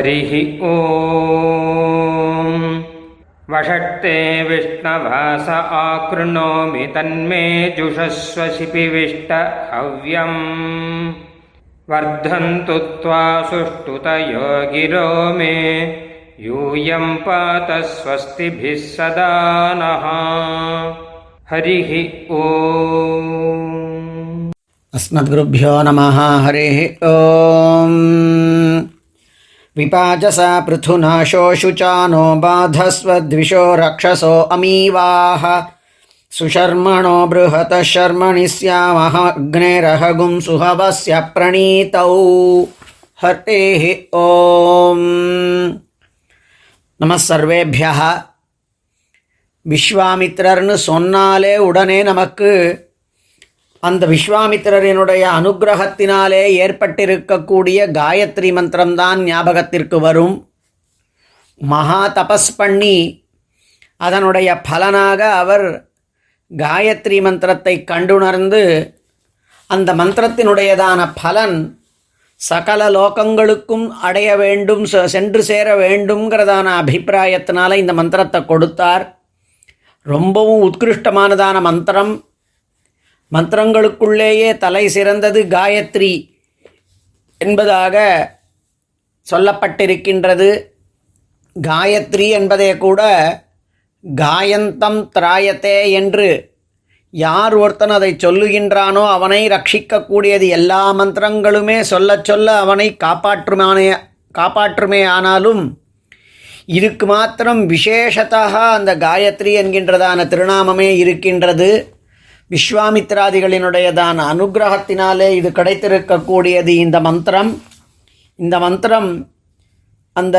हरिः 0.00 0.30
ॐ 0.66 2.52
वषट्ते 3.52 4.12
विष्णवास 4.48 5.48
आकृणोमि 5.48 6.84
तन्मे 6.94 7.40
जुषस्व 7.78 8.40
शिपिविष्ट 8.58 9.32
हव्यम्। 9.72 10.38
वर्धन्तु 11.92 12.76
त्वा 13.02 13.20
सुष्ठुतयो 13.50 14.46
गिरो 14.72 15.10
मे। 15.38 15.56
यूयं 16.46 17.14
पात 17.26 17.68
स्वस्तिभिः 17.90 18.80
सदा 18.86 19.34
नः। 19.80 20.06
हरिः 21.50 21.92
ॐ 22.38 22.40
अस्मद्गुरुभ्यो 24.94 25.74
नमः 25.82 26.18
हरिः 26.46 26.80
ॐ 27.10 27.92
विपाचसा 29.79 30.49
पृथुनाशोऽशुचानो 30.67 32.25
बाधस्वद्विषो 32.43 33.63
रक्षसो 33.75 34.35
अमीवाः 34.55 35.43
सुशर्मणो 36.31 37.17
बृहतः 37.31 37.81
शर्मणि 37.93 38.47
स्यामः 38.55 39.17
अग्नेरहगुं 39.27 40.33
सुहवस्य 40.47 41.19
प्रणीतौ 41.35 42.11
हरिः 43.23 43.83
ॐ 44.19 45.01
நம 46.99 47.13
சர்வேபியா 47.23 47.91
விஸ்வாமித்திரர்னு 49.65 50.75
சொன்னாலே 50.87 51.53
உடனே 51.67 51.97
நமக்கு 52.09 52.51
அந்த 53.80 54.06
விஸ்வாமித்திரரினுடைய 54.06 55.28
அனுகிரகத்தினாலே 55.40 56.44
ஏற்பட்டிருக்கக்கூடிய 56.46 57.90
காயத்ரி 57.90 58.52
மந்திரம்தான் 58.52 59.16
ஞாபகத்திற்கு 59.16 60.00
வரும். 60.00 60.48
மகா 61.56 62.08
தபஸ் 62.08 62.48
பண்ணி 62.56 63.24
அதனுடைய 63.96 64.60
பலனாக 64.60 65.32
அவர் 65.32 65.88
காயத்ரி 66.56 67.22
மந்திரத்தை 67.22 67.84
கண்டுணர்ந்து 67.84 68.94
அந்த 69.66 69.94
மந்திரத்தினுடையதான 69.94 71.10
பலன் 71.22 71.78
சகல 72.34 72.90
லோகங்களுக்கும் 72.90 73.88
அடைய 73.88 74.36
வேண்டும் 74.36 74.84
செ- 74.84 75.04
சென்று 75.04 75.42
சேர 75.42 75.88
வேண்டும்ங்கிறதான 75.88 76.66
அபிப்பிராயத்தினால 76.66 77.74
இந்த 77.74 77.92
மந்திரத்தை 77.92 78.44
கொடுத்தார். 78.44 79.20
ரொம்பவும் 80.02 80.72
உத்கிருஷ்டமானதான 80.72 81.60
மந்திரம். 81.60 82.29
மந்திரங்களுக்குள்ளேயே 83.32 84.50
தலை 84.58 84.84
சிறந்தது 84.88 85.40
காயத்ரி 85.56 86.12
என்பதாக 87.40 87.96
சொல்லப்பட்டிருக்கின்றது. 89.26 90.50
காயத்ரி 91.56 92.26
என்பதே 92.38 92.70
கூட 92.76 93.00
காயந்தம் 94.04 95.00
திராயத்தே 95.16 95.78
என்று 96.00 96.28
யார் 97.14 97.54
ஒருத்தன் 97.54 97.94
அதை 97.96 98.10
சொல்லுகின்றானோ 98.24 99.02
அவனை 99.14 99.40
ரட்சிக்கக்கூடியது 99.48 100.46
எல்லா 100.58 100.82
மந்திரங்களுமே 100.98 101.78
சொல்லச் 101.92 102.24
சொல்ல 102.24 102.56
அவனை 102.64 102.86
காப்பாற்றுமானே 103.04 103.86
காப்பாற்றுமே 104.38 105.00
ஆனாலும் 105.14 105.62
இதுக்கு 106.78 107.06
மாத்திரம் 107.06 107.62
விசேஷத்தாக 107.68 108.54
அந்த 108.78 108.90
காயத்ரி 108.96 109.52
என்கின்றதான 109.62 110.26
திருநாமமே 110.32 110.88
இருக்கின்றது. 111.02 111.70
விஸ்வாமித்ராதிகளினுடையதான 112.52 114.18
அனுகிரகத்தினாலே 114.32 115.30
இது 115.30 115.50
கிடைத்திருக்கக்கூடியது 115.50 116.68
இந்த 116.68 117.00
மந்திரம். 117.00 117.62
இந்த 118.34 118.58
மந்திரம் 118.58 119.10
அந்த 120.12 120.38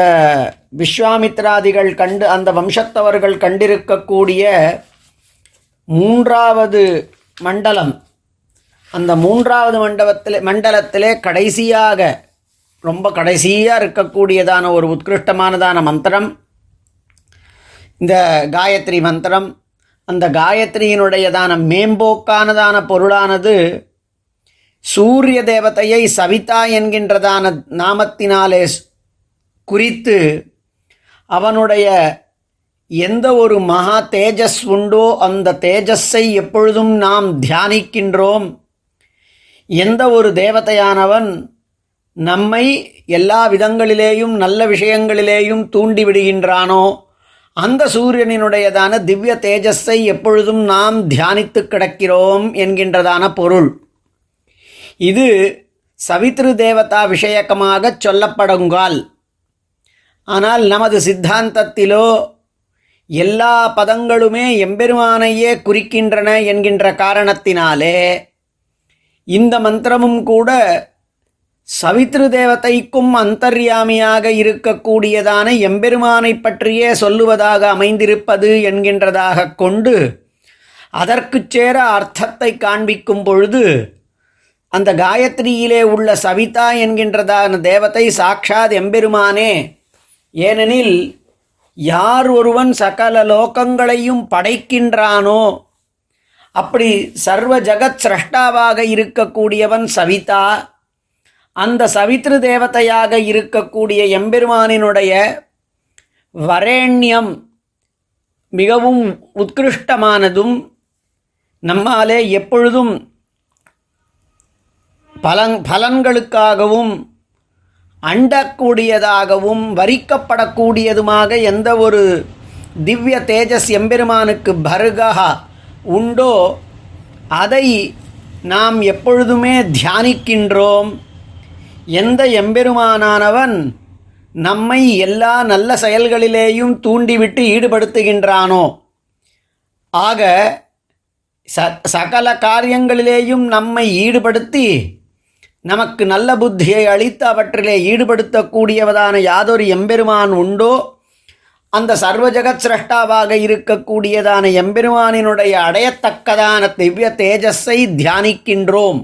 விஸ்வாமித்ராதிகள் 0.78 1.94
கண்டு 1.96 2.28
அந்த 2.28 2.52
வம்சத்தவர்கள் 2.52 3.36
கண்டிருக்கக்கூடிய 3.38 4.50
மூன்றாவது 5.84 7.14
மண்டலம். 7.42 8.04
அந்த 8.92 9.16
மூன்றாவது 9.16 9.80
மண்டபத்தில் 9.80 10.44
மண்டலத்திலே 10.44 11.20
கடைசியாக 11.20 12.30
ரொம்ப 12.80 13.12
கடைசியாக 13.12 13.86
இருக்கக்கூடியதான 13.86 14.72
ஒரு 14.72 14.88
உத்கிருஷ்டமானதான 14.96 15.82
மந்திரம். 15.82 16.40
இந்த 17.98 18.16
காயத்ரி 18.52 19.02
மந்திரம் 19.02 19.61
அந்த 20.06 20.30
காயத்ரியினுடையதான 20.30 21.58
மேம்போக்கானதான 21.72 22.86
பொருளானது 22.90 23.86
சூரிய 24.80 25.44
தேவதையை 25.44 26.06
சவிதா 26.06 26.66
என்கின்றதான 26.66 27.64
நாமத்தினாலே 27.70 28.68
குறித்து 29.64 30.46
அவனுடைய 31.26 31.90
எந்த 32.88 33.36
ஒரு 33.36 33.60
மகா 33.60 34.08
தேஜஸ் 34.12 34.66
உண்டோ 34.66 35.18
அந்த 35.20 35.54
தேஜஸை 35.54 36.34
எப்பொழுதும் 36.34 36.92
நாம் 36.92 37.42
தியானிக்கின்றோம். 37.42 38.60
எந்த 39.66 40.10
ஒரு 40.10 40.30
தேவதையானவன் 40.30 41.48
நம்மை 42.14 42.94
எல்லா 43.06 43.52
விதங்களிலேயும் 43.52 44.36
நல்ல 44.36 44.68
விஷயங்களிலேயும் 44.68 45.64
தூண்டிவிடுகின்றானோ 45.72 47.10
அந்த 47.54 47.86
சூரியனினுடையதான 47.86 49.04
திவ்ய 49.04 49.34
தேஜஸை 49.42 50.04
எப்பொழுதும் 50.04 50.62
நாம் 50.64 51.10
தியானித்து 51.10 51.62
கிடக்கிறோம் 51.64 52.46
என்கின்றதான 52.64 53.34
பொருள். 53.34 53.70
இது 54.98 55.26
சவித்ரு 56.08 56.56
தேவதா 56.56 57.06
விஷயக்கமாக 57.06 57.98
சொல்லப்படுங்கால். 58.06 59.00
ஆனால் 60.24 60.64
நமது 60.64 60.98
சித்தாந்தத்திலோ 61.00 62.06
எல்லா 63.06 63.74
பதங்களுமே 63.76 64.46
எம்பெருமானையே 64.66 65.52
குறிக்கின்றன 65.66 66.46
என்கின்ற 66.46 66.92
காரணத்தினாலே 66.92 67.98
இந்த 69.24 69.60
மந்திரமும் 69.60 70.24
கூட 70.24 70.50
சவித்ரு 71.80 72.26
தேவதைக்கும் 72.30 73.12
அந்தர்யாமியாக 73.16 74.30
இருக்கக்கூடியதான 74.30 75.60
எம்பெருமானை 75.60 76.40
பற்றியே 76.40 76.92
சொல்லுவதாக 76.92 77.62
அமைந்திருப்பது 77.68 78.62
என்கின்றதாக 78.62 79.56
கொண்டு 79.56 79.96
அதற்குச் 80.92 81.50
சேர 81.50 81.84
அர்த்தத்தை 81.84 82.58
காண்பிக்கும் 82.58 83.24
பொழுது 83.24 83.64
அந்த 84.68 84.94
காயத்ரியிலே 84.94 85.82
உள்ள 85.82 86.16
சவிதா 86.16 86.72
என்கின்றதான 86.74 87.60
தேவதை 87.60 88.10
சாக்ஷாத் 88.18 88.74
எம்பெருமானே 88.82 89.80
ஏனெனில் 90.32 90.96
யார் 91.74 92.30
ஒருவன் 92.30 92.74
சகல 92.74 93.24
லோகங்களையும் 93.24 94.28
படைக்கின்றானோ 94.36 95.42
அப்படி 96.56 97.12
சர்வ 97.14 97.60
ஜகத் 97.60 98.02
சிரஷ்டாவாக 98.04 98.80
இருக்கக்கூடியவன் 98.96 99.86
சவிதா. 99.96 100.44
அந்த 101.56 101.88
சவித்ரு 101.88 102.40
தேவதையாக 102.40 103.18
இருக்கக்கூடிய 103.20 104.10
எம்பெருமானினுடைய 104.10 105.12
வரேண்யம் 106.36 107.32
மிகவும் 108.50 109.20
உத்கிருஷ்டமானதும் 109.34 110.56
நம்மாலே 111.60 112.30
எப்பொழுதும் 112.30 112.94
பலன் 115.24 115.62
பலன்களுக்காகவும் 115.62 116.94
அண்டக்கூடியதாகவும் 118.04 119.74
வரிக்கப்படக்கூடியதுமாக 119.74 121.42
எந்த 121.42 121.78
ஒரு 121.78 122.02
திவ்ய 122.86 123.20
தேஜஸ் 123.20 123.70
எம்பெருமானுக்கு 123.72 124.54
பருகா 124.64 125.12
உண்டோ 125.84 126.34
அதை 127.28 127.96
நாம் 128.44 128.82
எப்பொழுதுமே 128.82 129.62
தியானிக்கின்றோம். 129.62 130.90
எந்த 132.00 132.22
எம்பெருமானானவன் 132.42 133.56
நம்மை 134.46 134.82
எல்லா 134.98 135.44
நல்ல 135.44 135.74
செயல்களிலேயும் 135.76 136.74
தூண்டிவிட்டு 136.80 137.42
ஈடுபடுத்துகின்றானோ? 137.56 138.64
ஆக 139.90 140.22
ச 141.48 141.68
சகல 141.94 142.34
காரியங்களிலேயும் 142.48 143.46
நம்மை 143.56 143.86
ஈடுபடுத்தி 144.04 144.66
நமக்கு 145.66 146.04
நல்ல 146.06 146.36
புத்தியை 146.36 146.84
அளித்து 146.86 147.26
அவற்றிலே 147.28 147.76
ஈடுபடுத்தக்கூடியவதான 147.92 149.16
யாதொரு 149.30 149.66
எம்பெருமான் 149.68 150.34
உண்டோ? 150.44 150.74
அந்த 151.74 151.92
சர்வ 151.96 152.26
ஜெகத் 152.32 152.64
சிரஷ்டாவாக 152.64 153.32
இருக்கக்கூடியதான 153.48 154.46
எம்பெருமானினுடைய 154.62 155.54
அடையத்தக்கதான 155.68 156.74
திவ்ய 156.76 157.10
தேஜஸை 157.18 157.78
தியானிக்கின்றோம். 158.00 159.02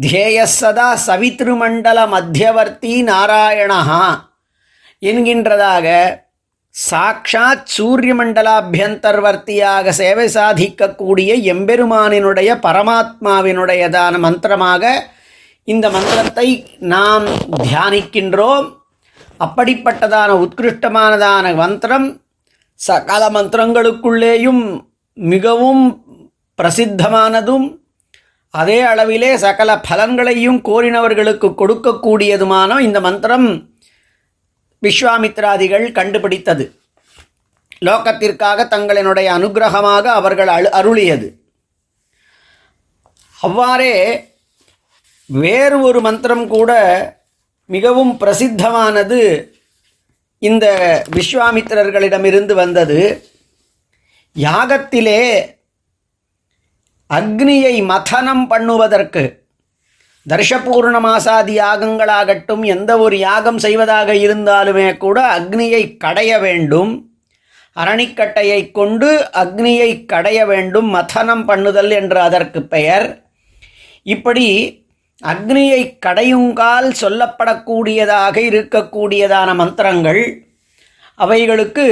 தியேய 0.00 0.42
சதா 0.42 0.96
சவித்ருமண்டல 1.06 2.08
மத்தியவர்த்தி 2.08 3.04
நாராயணஹா 3.04 4.28
என்கின்றதாக 4.98 6.18
சாக்ஷாத் 6.90 7.64
சூரிய 7.64 8.14
மண்டலாபியந்தர்வர்த்தியாக 8.14 9.88
சேவை 9.88 10.28
சாதிக்கக்கூடிய 10.28 11.34
எம்பெருமானினுடைய 11.42 12.58
பரமாத்மாவினுடையதான 12.62 14.18
மந்திரமாக 14.18 15.10
இந்த 15.64 15.90
மந்திரத்தை 15.90 16.78
நாம் 16.78 17.24
தியானிக்கின்றோம். 17.62 18.80
அப்படிப்பட்டதான 19.40 20.28
உத்கிருஷ்டமானதான 20.28 21.54
மந்திரம் 21.54 22.20
சகல 22.74 23.30
மந்திரங்களுக்குள்ளேயும் 23.30 24.84
மிகவும் 25.12 26.04
பிரசித்தமானதும் 26.62 27.81
அதே 28.60 28.78
அளவிலே 28.90 29.30
சகல 29.44 29.70
பலன்களையும் 29.88 30.58
கோரினவர்களுக்கு 30.68 31.48
கொடுக்கக்கூடியதுமான 31.60 32.80
இந்த 32.86 32.98
மந்திரம் 33.06 33.46
விஸ்வாமித்ராதிகள் 34.82 35.86
கண்டுபிடித்தது. 35.98 36.64
லோகத்திற்காக 37.88 38.66
தங்களினுடைய 38.74 39.28
அனுகிரகமாக 39.36 40.04
அவர்கள் 40.18 40.50
அழு 40.56 40.68
அருளியது. 40.80 41.28
அவ்வாறே 43.46 43.94
வேறு 45.30 45.76
ஒரு 45.88 46.00
மந்திரம் 46.06 46.46
கூட 46.54 46.70
மிகவும் 47.74 48.12
பிரசித்தமானது 48.22 49.20
இந்த 50.42 50.66
விஸ்வாமித்திரர்களிடமிருந்து 51.16 52.54
வந்தது. 52.62 53.00
யாகத்திலே 54.36 55.20
அக்னியை 57.18 57.76
மதனம் 57.92 58.44
பண்ணுவதற்கு 58.50 59.22
தர்ஷபூர்ண 60.30 60.96
மாசாதி 61.06 61.54
யாகங்களாகட்டும் 61.60 62.62
எந்த 62.74 62.90
ஒரு 63.04 63.16
யாகம் 63.18 63.58
செய்வதாக 63.64 64.10
இருந்தாலுமே 64.24 64.86
கூட 65.04 65.18
அக்னியை 65.38 65.82
கடைய 66.04 66.32
வேண்டும். 66.40 66.92
அரணிக்கட்டையை 67.76 68.60
கொண்டு 68.78 69.08
அக்னியை 69.42 69.90
கடைய 70.12 70.40
வேண்டும் 70.46 70.88
மதனம் 70.96 71.44
பண்ணுதல் 71.48 71.92
என்று 72.00 72.18
அதற்கு 72.20 72.60
பெயர். 72.74 73.06
இப்படி 74.14 74.46
அக்னியை 75.22 75.82
கடையுங்கால் 76.06 76.88
சொல்லப்படக்கூடியதாக 77.02 78.36
இருக்கக்கூடியதான 78.50 79.50
மந்திரங்கள் 79.62 80.22
அவைகளுக்கு 81.24 81.86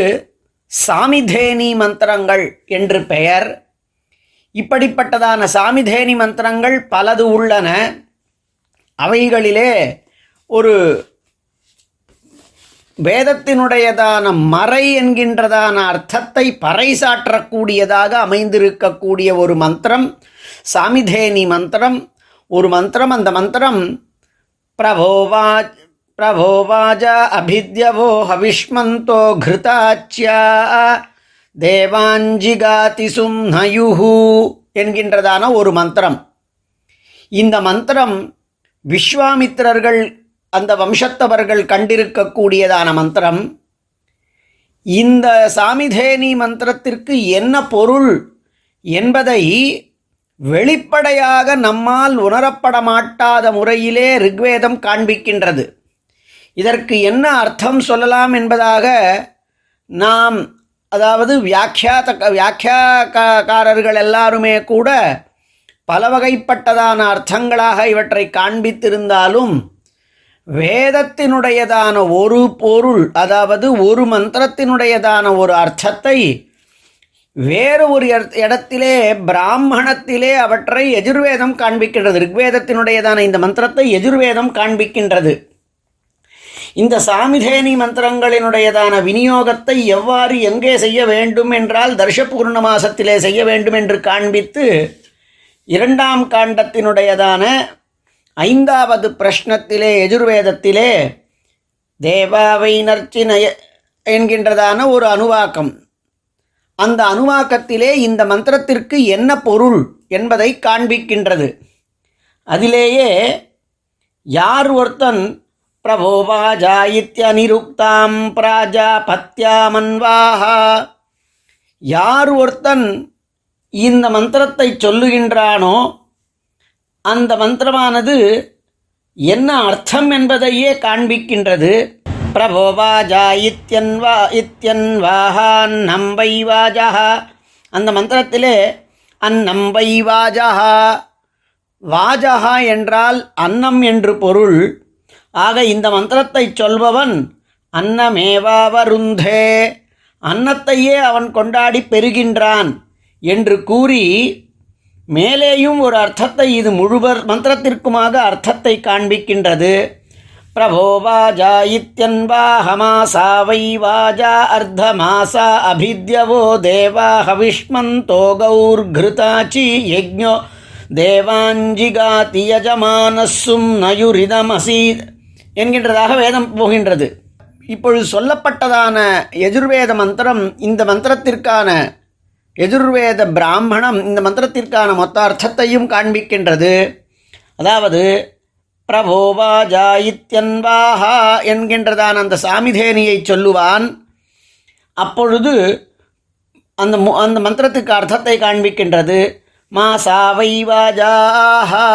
சாமிதேனி 0.71 1.71
மந்திரங்கள் 1.83 2.45
என்று 2.79 3.01
பெயர். 3.13 3.49
இப்படிப்பட்டதான 4.55 5.47
சாமிதேனி 5.55 6.15
மந்திரங்கள் 6.17 6.77
பலது 6.95 7.25
உள்ளன. 7.35 7.69
அவைகளிலே 8.99 9.73
ஒரு 10.47 10.75
வேதத்தினுடையதான 12.99 14.33
மறை 14.55 14.85
என்கின்றதான 15.01 15.77
அர்த்தத்தை 15.91 16.45
பறைசாற்றக்கூடியதாக 16.65 18.13
அமைந்திருக்கக்கூடிய 18.27 19.37
ஒரு 19.37 19.55
மந்திரம் 19.55 20.07
சாமிதேனி 20.75 21.47
மந்திரம். 21.47 21.99
ஒரு 22.47 22.69
மந்திரம் 22.69 23.11
அந்த 23.11 23.31
மந்திரம் 23.31 23.81
பிரபோவா 24.79 25.47
பிரபோவாஜ 26.19 27.05
அபித்யவோ 27.39 28.09
ஹவிஷ்மந்தோ 28.31 29.21
கிருதாச்சியா 29.45 30.41
தேவாஞ்சிகாதி 31.63 33.07
சும்னயுஹு 33.17 34.15
என்கின்றதான 34.81 35.43
ஒரு 35.59 35.71
மந்திரம். 35.79 36.19
இந்த 37.29 37.57
மந்திரம் 37.69 38.17
விஸ்வாமித்திரர்கள் 38.85 40.01
அந்த 40.53 40.73
வம்சத்தவர்கள் 40.83 41.63
கண்டிருக்கக்கூடியதான 41.73 42.89
மந்திரம். 43.01 43.41
இந்த 44.85 45.27
சாமிதேனி 45.57 46.31
மந்திரத்திற்கு 46.43 47.15
என்ன 47.39 47.55
பொருள் 47.75 48.13
என்பதை 48.81 49.43
வெளிப்படையாக 50.37 51.57
நம்மால் 51.67 52.17
உணரப்பட 52.19 52.77
மாட்டாத 52.83 53.53
முறையிலே 53.53 54.09
ரிக்வேதம் 54.19 54.79
காண்பிக்கின்றது. 54.87 55.65
இதற்கு 56.55 56.95
என்ன 57.11 57.25
அர்த்தம் 57.43 57.81
சொல்லலாம் 57.81 58.33
என்பதாக 58.33 58.87
நாம் 59.91 60.39
அதாவது 60.93 61.33
வியாக்கியாத 61.41 62.13
வியாக்கியாக்காரர்கள் 62.37 63.99
எல்லாருமே 64.05 64.55
கூட 64.65 64.89
பல 65.85 66.09
வகைப்பட்டதான 66.09 67.05
அர்த்தங்களாக 67.13 67.85
இவற்றை 67.87 68.25
காண்பித்திருந்தாலும் 68.39 69.55
வேதத்தினுடையதான 70.47 71.97
ஒரு 72.09 72.41
பொருள் 72.59 73.05
அதாவது 73.13 73.67
ஒரு 73.85 74.05
மந்திரத்தினுடையதான 74.05 75.37
ஒரு 75.37 75.55
அர்த்தத்தை 75.55 76.19
வேறு 77.37 77.85
ஒரு 77.89 78.07
இடத்திலே 78.35 78.95
பிராமணத்திலே 79.13 80.33
அவற்றை 80.37 80.85
எஜுர்வேதம் 80.95 81.55
காண்பிக்கின்றது. 81.55 82.19
ரிக்வேதத்தினுடையதான 82.25 83.19
இந்த 83.19 83.39
மந்திரத்தை 83.39 83.85
எஜுர்வேதம் 83.97 84.51
காண்பிக்கின்றது. 84.51 85.33
இந்த 86.75 87.01
சாமிதேனி 87.07 87.73
மந்திரங்களினுடையதான 87.77 88.95
விநியோகத்தை 89.03 89.85
எவ்வாறு 89.85 90.41
எங்கே 90.41 90.77
செய்ய 90.77 91.07
வேண்டும் 91.07 91.51
என்றால் 91.51 91.95
தர்ஷபூர்ண 91.95 92.59
மாசத்திலே 92.61 93.17
செய்ய 93.17 93.45
வேண்டும் 93.45 93.73
என்று 93.73 94.01
காண்பித்து 94.01 94.65
இரண்டாம் 95.65 96.31
காண்டத்தினுடையதான 96.31 97.45
ஐந்தாவது 98.35 99.09
பிரஷ்னத்திலே 99.11 99.91
எஜுர்வேதத்திலே 100.05 100.91
தேவாவை 102.01 102.75
நர்ச்சினய 102.85 103.45
என்கின்றதான 104.07 104.89
ஒரு 104.89 105.07
அணுவாக்கம். 105.07 105.73
அந்த 106.75 107.05
அணுவாக்கத்திலே 107.05 107.93
இந்த 107.95 108.25
மந்திரத்திற்கு 108.25 109.05
என்ன 109.05 109.41
பொருள் 109.41 109.81
என்பதை 110.09 110.59
காண்பிக்கின்றது. 110.67 111.49
அதிலேயே 112.43 113.11
யார் 114.23 114.71
ஒருத்தன் 114.71 115.49
பிரபோவாஜா 115.85 116.75
இத்தியனிருக்தாம் 117.01 118.33
பிராஜாபத்யாமன்வாஹா. 118.37 120.57
யார் 121.83 122.31
ஒருத்தன் 122.31 123.09
இந்த 123.71 124.11
மந்திரத்தை 124.11 124.77
சொல்லுகின்றானோ 124.85 125.99
அந்த 127.05 127.37
மந்திரமானது 127.37 128.49
என்ன 129.17 129.63
அர்த்தம் 129.63 130.11
என்பதையே 130.11 130.79
காண்பிக்கின்றது. 130.85 131.99
பிரபோவாஜா 132.35 133.51
இத்தியன்வா 133.51 134.17
இத்தியன்வாஹான் 134.41 135.85
நம்பை 135.93 136.45
வாஜா 136.45 136.89
அந்த 137.73 137.93
மந்திரத்திலே 137.93 138.83
அந்நம்பை 139.23 140.03
வாஜா 140.11 140.51
வாஜா 141.83 142.63
என்றால் 142.75 143.33
அன்னம் 143.35 143.83
என்று 143.83 144.19
பொருள். 144.19 144.90
ஆக 145.35 145.65
இந்த 145.65 145.87
மந்திரத்தை 145.91 146.45
சொல்பவன் 146.61 147.15
அன்னமேவாவருந்தே. 147.75 149.45
அன்னத்தையே 150.23 150.97
அவன் 151.09 151.29
கொண்டாடி 151.31 151.81
பெறுகின்றான் 151.93 152.71
என்று 153.23 153.57
கூறி 153.71 154.05
மேலேயும் 155.09 155.79
ஒரு 155.79 155.97
அர்த்தத்தை 155.97 156.49
இது 156.57 156.71
முழுவர் 156.71 157.21
மந்திரத்திற்குமாக 157.31 158.15
அர்த்தத்தை 158.31 158.75
காண்பிக்கின்றது. 158.89 159.73
பிரபோவாஜா 160.57 161.53
இத்தியன்வாஹமாசா 161.77 163.27
வை 163.49 163.63
வாஜா 163.85 164.33
அர்த்தமாசா 164.57 165.47
அபித்யவோ 165.71 166.41
தேவா 166.67 167.11
ஹவிஷ்மந்தோ 167.29 168.23
கௌர்கிருதாச்சி 168.41 169.65
யஜ்ஞோ 169.93 170.35
தேவாஞ்சிகாதி 170.99 172.43
யஜமானசும் 172.53 173.71
நயுரிதமசீத் 173.85 175.05
என்கின்றதாக 175.61 176.17
வேதம் 176.23 176.49
போகின்றது. 176.61 177.09
இப்பொழுது 177.73 178.05
சொல்லப்பட்டதான 178.15 178.99
எஜுர்வேத 179.47 179.95
மந்திரம் 179.95 180.43
இந்த 180.69 180.85
மந்திரத்திற்கான 180.91 181.69
எஜுர்வேத 182.57 183.27
பிராமணம் 183.37 183.99
இந்த 184.05 184.21
மந்திரத்திற்கான 184.27 184.95
மொத்த 184.95 185.17
அர்த்தத்தையும் 185.27 185.87
காண்பிக்கின்றது. 185.91 186.75
அதாவது 187.57 188.03
பிரபோவாஜா 188.89 189.89
இத்தியன்வாஹா 190.11 191.17
என்கின்றதான 191.51 192.21
அந்த 192.25 192.37
சாமிதேனியை 192.43 193.17
சொல்லுவான். 193.31 193.87
அப்பொழுது 194.97 195.53
அந்த 196.83 196.97
அந்த 197.25 197.39
மந்திரத்துக்கு 197.47 197.93
அர்த்தத்தை 197.99 198.35
காண்பிக்கின்றது. 198.39 199.21
மா 199.73 199.87
வை 200.37 200.53
வாஜாஹா 200.71 201.87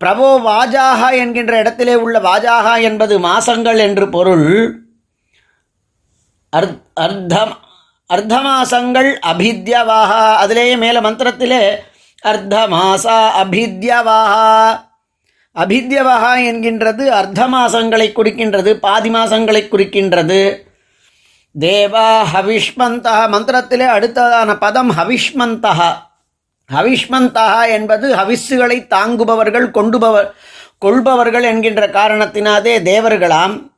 பிரபோ 0.00 0.28
வாஜாகா 0.48 1.08
என்கின்ற 1.20 1.52
இடத்திலே 1.58 1.94
உள்ள 2.02 2.16
வாஜாகா 2.26 2.74
என்பது 2.88 3.14
மாசங்கள் 3.20 3.78
என்று 3.86 4.06
பொருள். 4.16 4.50
அர்த்தம் 7.04 7.54
அர்த்தமாசங்கள் 8.14 9.08
அபித்யவாகா 9.30 10.20
அதிலேயே 10.42 10.76
மேலே 10.82 11.00
மந்திரத்திலே 11.06 11.62
அர்த்தமாசா 12.30 13.16
அபித்யவாகா 13.42 14.46
அபித்யவாகா 15.56 16.32
என்கின்றது 16.50 17.04
அர்த்த 17.18 17.40
மாசங்களை 17.56 18.08
குறிக்கின்றது 18.18 18.72
பாதி 18.86 19.10
மாசங்களை 19.10 19.62
குறிக்கின்றது. 19.74 20.40
தேவா 21.54 22.08
ஹவிஷ்மந்தா. 22.34 23.14
மந்திரத்திலே 23.34 23.86
அடுத்ததான 23.96 24.54
பதம் 24.64 24.92
ஹவிஷ்மந்தா. 24.98 25.74
ஹவிஷ்மந்தா 26.72 27.70
என்பது 27.70 28.14
ஹவிஸ்ஸுகளை 28.14 28.78
தாங்குபவர்கள் 28.94 29.70
கொண்டுபவர் 29.70 30.30
கொள்பவர்கள் 30.78 31.42
என்கின்ற 31.42 31.86
காரணத்தினாதே 31.86 32.74
தேவர்களாம். 32.90 33.70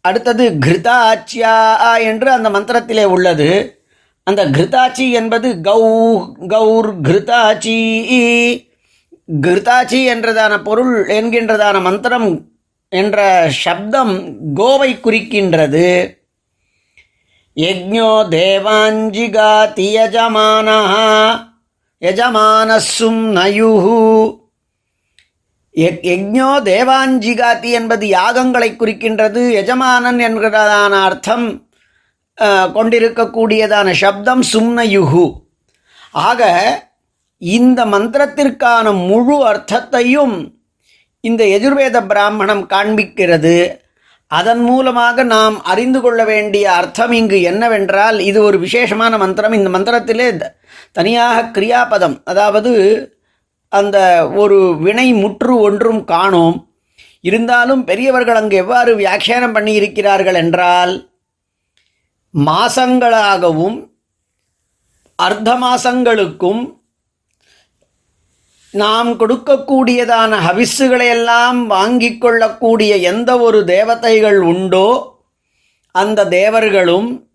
அடுத்தது 0.00 0.44
கிருதாச்சியா 0.66 1.56
என்று 2.00 2.30
அந்த 2.32 2.50
மந்திரத்திலே 2.50 3.04
உள்ளது. 3.04 3.48
அந்த 4.22 4.46
கிருதாச்சி 4.46 5.10
என்பது 5.10 5.60
கௌ 5.60 5.82
கௌர் 6.48 6.90
கிருதாச்சி. 7.08 7.78
கிருதாச்சி 9.40 10.04
என்றதான 10.04 10.62
பொருள் 10.62 11.06
என்கின்றதான 11.06 11.80
மந்திரம் 11.80 12.30
என்ற 12.88 13.18
சப்தம் 13.50 14.14
கோவை 14.54 14.90
குறிக்கின்றது. 14.96 16.18
யஜ்ஞோ 17.56 18.10
தேவாஞ்சிகா 18.34 19.52
தியஜமானா 19.78 20.80
யஜமானசும் 22.00 23.32
நயுஹு. 23.38 24.38
யக்- 25.74 26.02
யஜ்ஞோ 26.02 26.62
தேவாஞ்சிகாத்தி 26.62 27.70
என்பது 27.70 28.06
யாகங்களை 28.06 28.76
குறிக்கின்றது. 28.76 29.52
எஜமானன் 29.52 30.18
என்கிறதான 30.18 31.02
அர்த்தம் 31.02 31.68
கொண்டிருக்கக்கூடியதான 32.74 33.92
சப்தம் 33.92 34.42
சும்னயுகு 34.52 35.32
ஆக 36.10 36.42
இந்த 37.38 37.84
மந்திரத்திற்கான 37.84 39.06
முழு 39.06 39.46
அர்த்தத்தையும் 39.46 40.58
இந்த 41.20 41.44
எஜுர்வேத 41.44 42.06
பிராமணம் 42.06 42.68
காண்பிக்கிறது. 42.68 43.78
அதன் 44.30 44.60
மூலமாக 44.60 45.22
நாம் 45.22 45.62
அறிந்து 45.62 46.00
கொள்ள 46.00 46.24
வேண்டிய 46.24 46.72
அர்த்தம் 46.72 47.12
இங்கு 47.12 47.42
என்னவென்றால் 47.42 48.18
இது 48.18 48.42
ஒரு 48.42 48.58
விசேஷமான 48.58 49.18
மந்திரம். 49.18 49.52
இந்த 49.52 49.70
மந்திரத்திலே 49.78 50.36
த- 50.36 50.54
தனியாக 50.92 51.60
கிரியாபதம் 51.60 52.20
அதாவது 52.24 52.72
அந்த 53.68 54.28
ஒரு 54.30 54.78
வினை 54.78 55.12
முற்று 55.12 55.58
ஒன்றும் 55.58 56.04
காணோம். 56.04 56.56
இருந்தாலும் 57.20 57.84
பெரியவர்கள் 57.84 58.34
அங்கு 58.34 58.56
எவ்வாறு 58.56 58.96
வியாக்கியானம் 58.96 59.54
பண்ணியிருக்கிறார்கள் 59.54 60.34
என்றால் 60.34 61.10
மாசங்களாகவும் 62.34 63.78
அர்த்த 65.16 65.54
மாசங்களுக்கும் 65.54 66.79
நாம் 68.74 69.16
கொடுக்கக்கூடியதான 69.16 70.36
ஹவிஸ்ஸுகளையெல்லாம் 70.36 71.66
வாங்கிக் 71.66 72.20
கொள்ளக்கூடிய 72.20 72.96
எந்த 72.96 73.38
ஒரு 73.38 73.64
தேவதைகள் 73.64 74.40
உண்டோ 74.40 75.16
அந்த 75.94 76.24
தேவர்களும் 76.24 77.28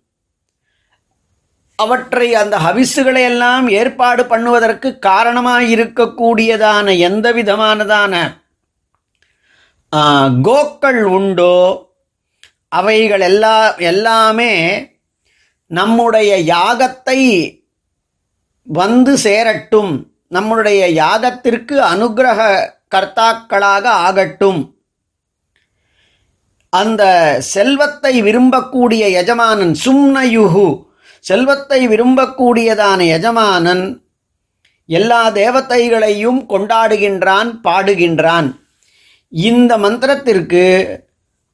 அவற்றை 1.75 2.33
அந்த 2.33 2.57
ஹவிஸ்ஸுகளையெல்லாம் 2.57 3.69
ஏற்பாடு 3.69 4.23
பண்ணுவதற்கு 4.23 4.99
காரணமாக 4.99 5.63
இருக்கக்கூடியதான 5.63 6.97
எந்த 6.97 7.31
விதமானதான 7.31 8.43
கோக்கள் 10.41 11.03
உண்டோ 11.03 11.91
அவைகள் 12.67 13.21
எல்லா 13.21 13.75
எல்லாமே 13.77 14.53
நம்முடைய 15.67 16.37
யாகத்தை 16.37 17.19
வந்து 18.63 19.17
சேரட்டும். 19.17 20.14
நம்முடைய 20.27 20.81
யாகத்திற்கு 21.01 21.75
அனுகிரக 21.91 22.39
கர்த்தாக்களாக 22.95 23.85
ஆகட்டும். 24.07 24.61
அந்த 26.69 27.03
செல்வத்தை 27.39 28.21
விரும்பக்கூடிய 28.21 29.03
எஜமானன் 29.21 29.75
சும்னயுகு 29.85 30.67
செல்வத்தை 31.19 31.87
விரும்பக்கூடியதான 31.87 32.99
எஜமானன் 33.17 33.85
எல்லா 34.85 35.29
தேவதைகளையும் 35.29 36.41
கொண்டாடுகின்றான் 36.49 37.49
பாடுகின்றான். 37.63 38.47
இந்த 39.31 39.77
மந்திரத்திற்கு 39.77 40.63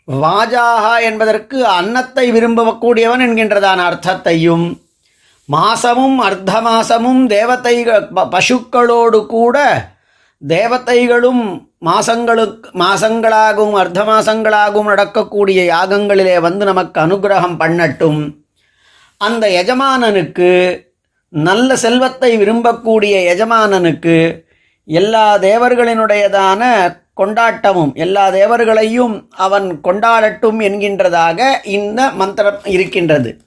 வாஜாகா 0.08 1.02
என்பதற்கு 1.02 1.58
அன்னத்தை 1.68 2.32
விரும்பக்கூடியவன் 2.32 3.24
என்கின்றதான 3.26 3.80
அர்த்தத்தையும் 3.90 4.81
மாசமும் 5.52 6.16
அர்த்த 6.16 6.62
மாசமும் 6.62 7.26
தேவதைகள் 7.26 8.08
ப- 8.08 8.28
பசுக்களோடு 8.28 9.26
கூட 9.26 9.88
தேவதைகளும் 10.48 11.70
மாசங்களுக்கு 11.86 12.70
மாசங்களாகவும் 12.74 13.72
அர்த்த 13.72 14.04
மாசங்களாகவும் 14.04 14.84
நடக்கக்கூடிய 14.84 15.74
யாகங்களிலே 15.74 16.40
வந்து 16.40 16.66
நமக்கு 16.66 17.02
அனுகிரகம் 17.02 17.58
பண்ணட்டும். 17.60 18.36
அந்த 19.18 19.48
எஜமானனுக்கு 19.48 20.80
நல்ல 21.30 21.76
செல்வத்தை 21.76 22.38
விரும்பக்கூடிய 22.38 23.16
எஜமானனுக்கு 23.34 24.46
எல்லா 24.86 25.38
தேவர்களினுடையதான 25.38 26.64
கொண்டாட்டமும் 27.18 27.94
எல்லா 27.94 28.30
தேவர்களையும் 28.30 29.28
அவன் 29.32 29.80
கொண்டாடட்டும் 29.84 30.62
என்கின்றதாக 30.62 31.42
இந்த 31.64 32.10
மந்திரம் 32.10 32.60
இருக்கின்றது. 32.64 33.38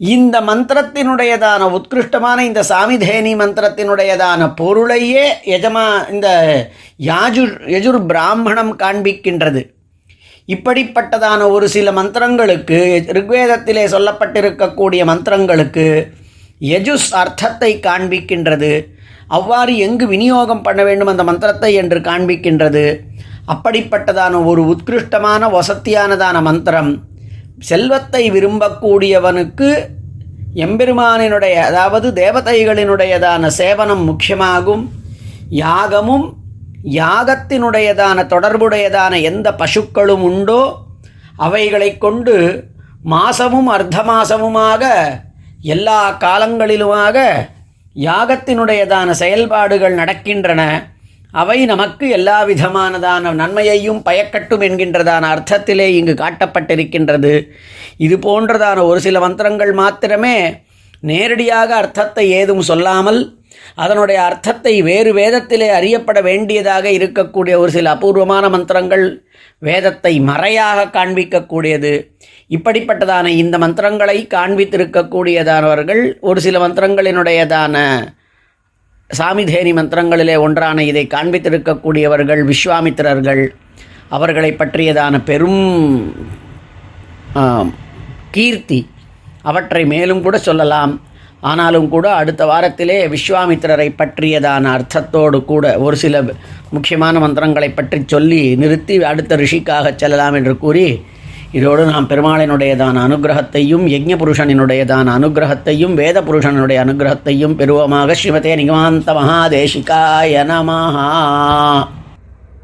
இந்த 0.00 0.40
மந்திரத்தினுடையதான 0.40 1.62
உத்கிருஷ்டமான 1.70 2.38
இந்த 2.38 2.62
சாமிதேனி 2.68 3.32
மந்திரத்தினுடையதான 3.36 4.54
பொருளையே 4.56 5.32
எஜமா 5.44 6.12
இந்த 6.12 6.28
யாஜுர் 6.98 7.52
யஜுர் 7.66 8.06
பிராமணம் 8.06 8.78
காண்பிக்கின்றது. 8.78 9.70
இப்படிப்பட்டதான 10.48 11.50
ஒரு 11.50 11.68
சில 11.68 11.92
மந்திரங்களுக்கு 11.92 12.78
ரிக்வேதத்திலே 13.18 13.84
சொல்லப்பட்டிருக்கக்கூடிய 13.94 15.04
மந்திரங்களுக்கு 15.04 16.08
யஜுஸ் 16.60 17.10
அர்த்தத்தை 17.10 17.80
காண்பிக்கின்றது. 17.82 18.86
அவ்வாறு 19.28 19.76
எங்கு 19.76 20.06
விநியோகம் 20.06 20.62
பண்ண 20.62 20.82
வேண்டும் 20.82 21.06
அந்த 21.06 21.24
மந்திரத்தை 21.24 21.74
என்று 21.74 21.98
காண்பிக்கின்றது. 21.98 23.00
அப்படிப்பட்டதான 23.48 24.44
ஒரு 24.44 24.64
உத்கிருஷ்டமான 24.64 25.60
வசத்தியானதான 25.60 26.42
மந்திரம். 26.42 27.08
செல்வத்தை 27.60 28.30
விரும்பக்கூடியவனுக்கு 28.32 29.86
எம்பெருமானினுடைய 30.54 31.52
அதாவது 31.52 32.10
தேவதைகளினுடையதான 32.10 33.50
சேவனம் 33.58 34.04
முக்கியமாகும். 34.04 34.88
யாகமும் 35.48 36.36
யாகத்தினுடையதான 36.84 38.26
தொடர்புடையதான 38.26 39.22
எந்த 39.22 39.54
பசுக்களும் 39.54 40.22
உண்டோ 40.22 40.76
அவைகளைக் 41.36 41.98
கொண்டு 41.98 42.64
மாசமும் 43.04 43.64
அர்த்த 43.64 44.02
மாசமுமாக 44.02 44.84
எல்லா 45.60 46.16
காலங்களிலுமாக 46.20 47.28
யாகத்தினுடையதான 47.96 49.10
செயல்பாடுகள் 49.10 49.94
நடக்கின்றன. 49.94 50.62
அவை 51.32 51.64
நமக்கு 51.64 52.08
எல்லா 52.08 52.44
விதமானதான 52.44 53.32
நன்மையையும் 53.32 54.00
பயக்கட்டும் 54.04 54.64
என்கின்றதான 54.66 55.24
அர்த்தத்திலே 55.34 55.86
இங்கு 55.86 56.14
காட்டப்பட்டிருக்கின்றது. 56.14 57.48
இது 57.96 58.16
போன்றதான 58.16 58.82
ஒரு 58.82 59.00
சில 59.00 59.20
மந்திரங்கள் 59.20 59.72
மாத்திரமே 59.72 60.62
நேரடியாக 61.00 61.74
அர்த்தத்தை 61.74 62.30
ஏதும் 62.30 62.60
சொல்லாமல் 62.60 63.38
அதனுடைய 63.74 64.22
அர்த்தத்தை 64.22 64.82
வேறு 64.82 65.14
வேதத்திலே 65.14 65.68
அறியப்பட 65.68 66.20
வேண்டியதாக 66.20 66.90
இருக்கக்கூடிய 66.90 67.54
ஒரு 67.56 67.70
சில 67.70 67.90
அபூர்வமான 67.90 68.48
மந்திரங்கள் 68.48 69.24
வேதத்தை 69.58 70.20
மறையாக 70.20 70.88
காண்பிக்கக்கூடியது. 70.96 71.92
இப்படிப்பட்டதான 72.50 73.26
இந்த 73.26 73.58
மந்திரங்களை 73.58 74.26
காண்பித்திருக்கக்கூடியதானவர்கள் 74.34 76.18
ஒரு 76.20 76.40
சில 76.40 76.68
மந்திரங்களினுடையதான 76.68 77.76
சாமிதேனி 79.18 79.72
மந்திரங்களிலே 79.74 80.38
ஒன்றான 80.38 80.82
இதை 80.82 81.06
காண்பித்திருக்கக்கூடியவர்கள் 81.06 82.52
விஸ்வாமித்திரர்கள் 82.52 83.48
அவர்களை 84.08 84.52
பற்றியதான 84.52 85.24
பெரும் 85.24 85.62
கீர்த்தி 88.30 88.86
அவற்றை 89.42 89.86
மேலும் 89.86 90.22
கூட 90.22 90.38
சொல்லலாம். 90.38 91.00
ஆனாலும் 91.40 91.88
கூட 91.88 92.14
அடுத்த 92.14 92.46
வாரத்திலே 92.46 93.08
விஸ்வாமித்திரரை 93.08 93.94
பற்றியதான 93.98 94.64
அர்த்தத்தோடு 94.64 95.44
கூட 95.44 95.78
ஒரு 95.78 95.96
சில 95.96 96.22
முக்கியமான 96.70 97.18
மந்திரங்களை 97.18 97.70
பற்றி 97.70 98.02
சொல்லி 98.06 98.56
நிறுத்தி 98.56 99.02
அடுத்த 99.02 99.36
ரிஷிக்காக 99.36 99.96
செல்லலாம் 99.96 100.34
என்று 100.34 100.58
கூறி 100.58 101.02
இதோடு 101.50 101.84
நாம் 101.84 102.06
பெருமாளினுடையதான 102.06 103.00
அனுகிரகத்தையும் 103.06 103.84
யஜ்ய 103.92 104.16
புருஷனினுடையதான 104.16 105.06
அனுகிரகத்தையும் 105.14 105.94
வேத 105.94 106.18
புருஷனுடைய 106.22 106.78
அனுகிரகத்தையும் 106.82 107.56
பெறுவோமாக 107.58 108.14
ஸ்ரீமதே 108.20 108.52
நிகமாந்த 108.60 109.14
மகாதேசிகாய 109.16 110.44
நமஹா 110.50 111.08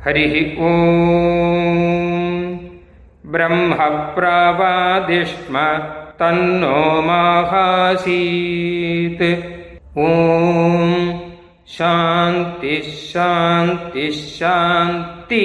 ஹரி 0.04 0.26
ஓம் 0.66 2.44
பிரம்ம 3.32 3.80
பிரவாதிஷ்ம 4.14 5.56
தன்னோ 6.20 6.78
மாகாசீத் 7.08 8.16
ஓம் 10.04 10.94
சாந்தி 11.76 12.76
சாந்தி 13.10 14.06
சாந்தி 14.30 15.44